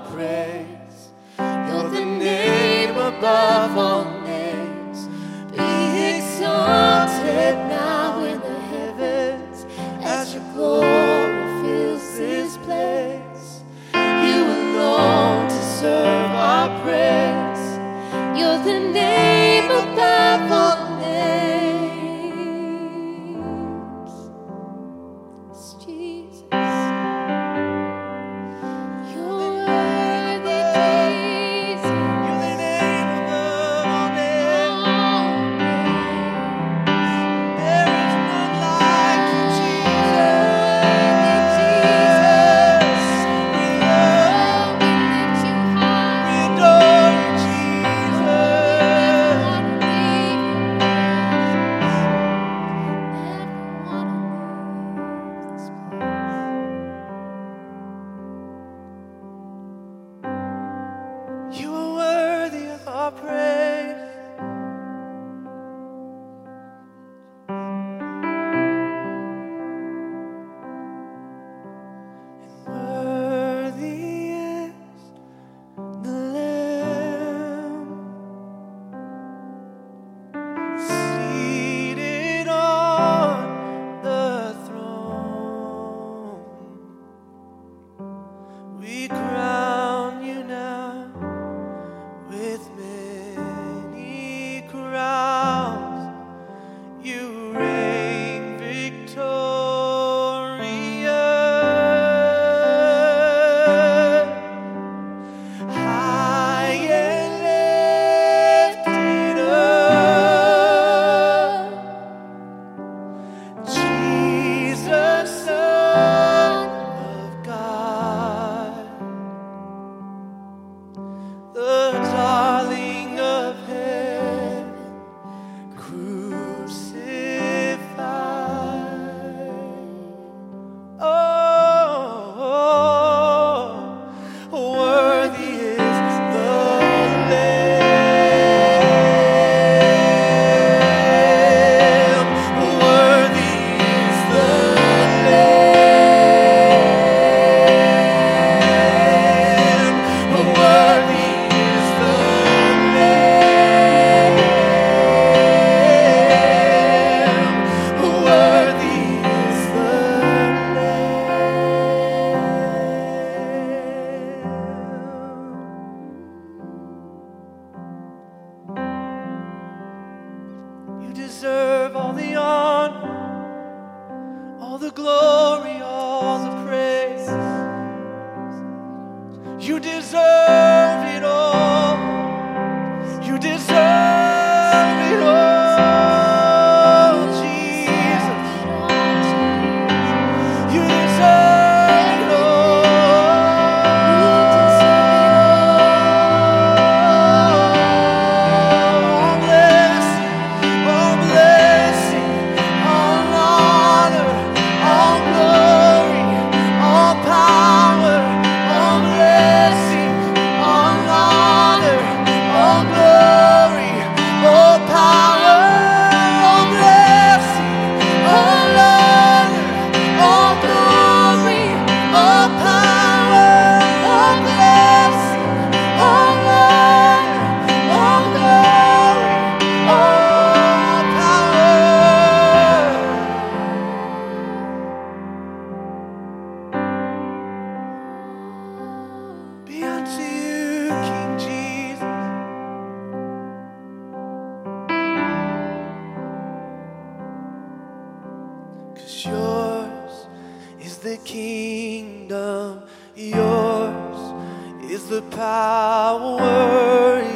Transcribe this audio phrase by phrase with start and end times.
[0.00, 1.10] praise.
[1.38, 4.15] You're the name above all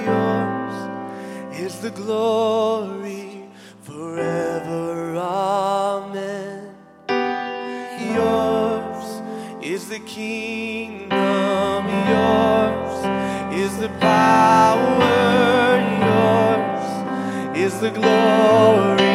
[0.07, 0.77] yours
[1.61, 3.49] is the glory
[3.83, 5.17] forever.
[5.17, 6.75] Amen.
[8.15, 9.23] Yours
[9.63, 12.95] is the kingdom, yours
[13.55, 15.11] is the power,
[16.07, 19.10] yours is the glory.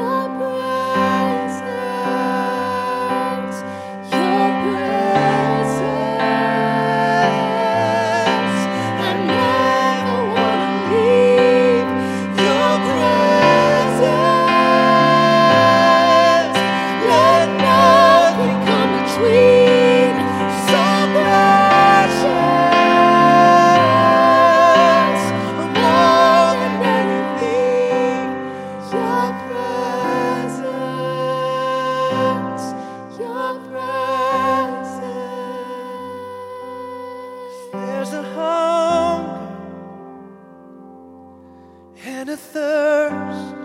[0.00, 0.49] your breath.
[38.10, 39.38] There's a hunger
[42.04, 43.59] and a thirst.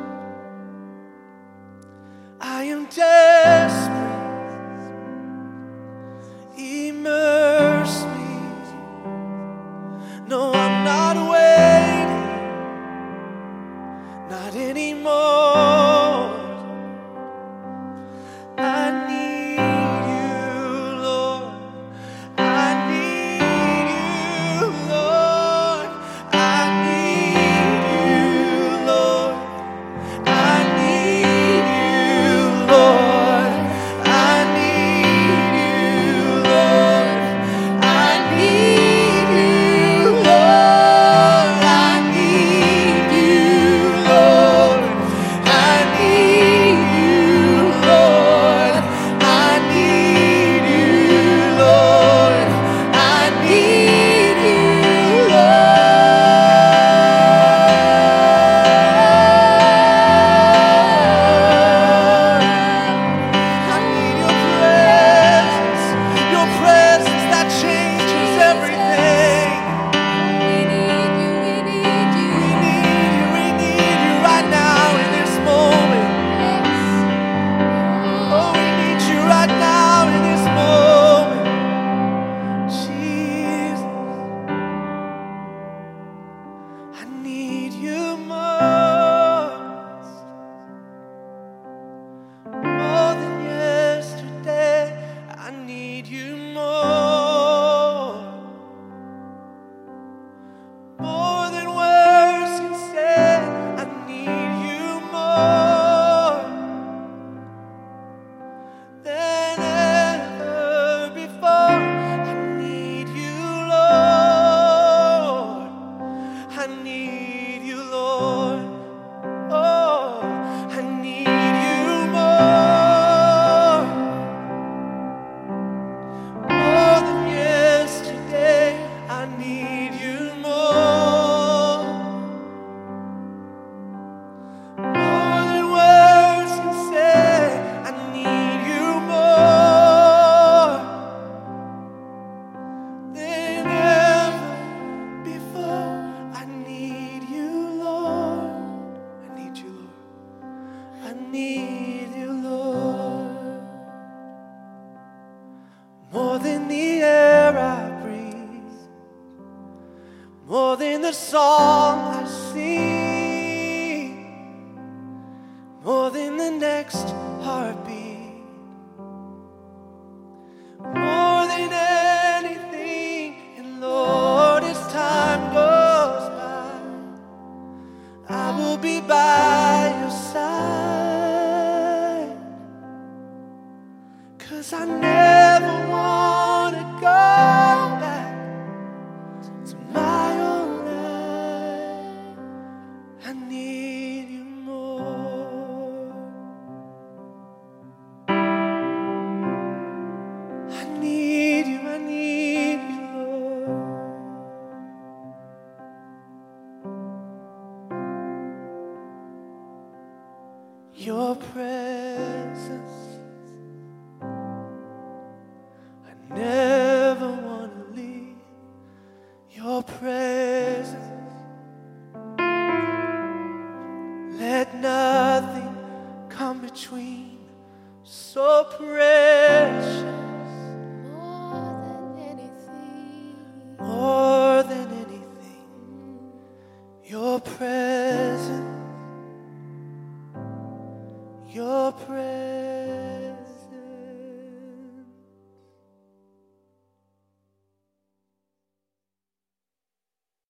[178.75, 179.64] Will be by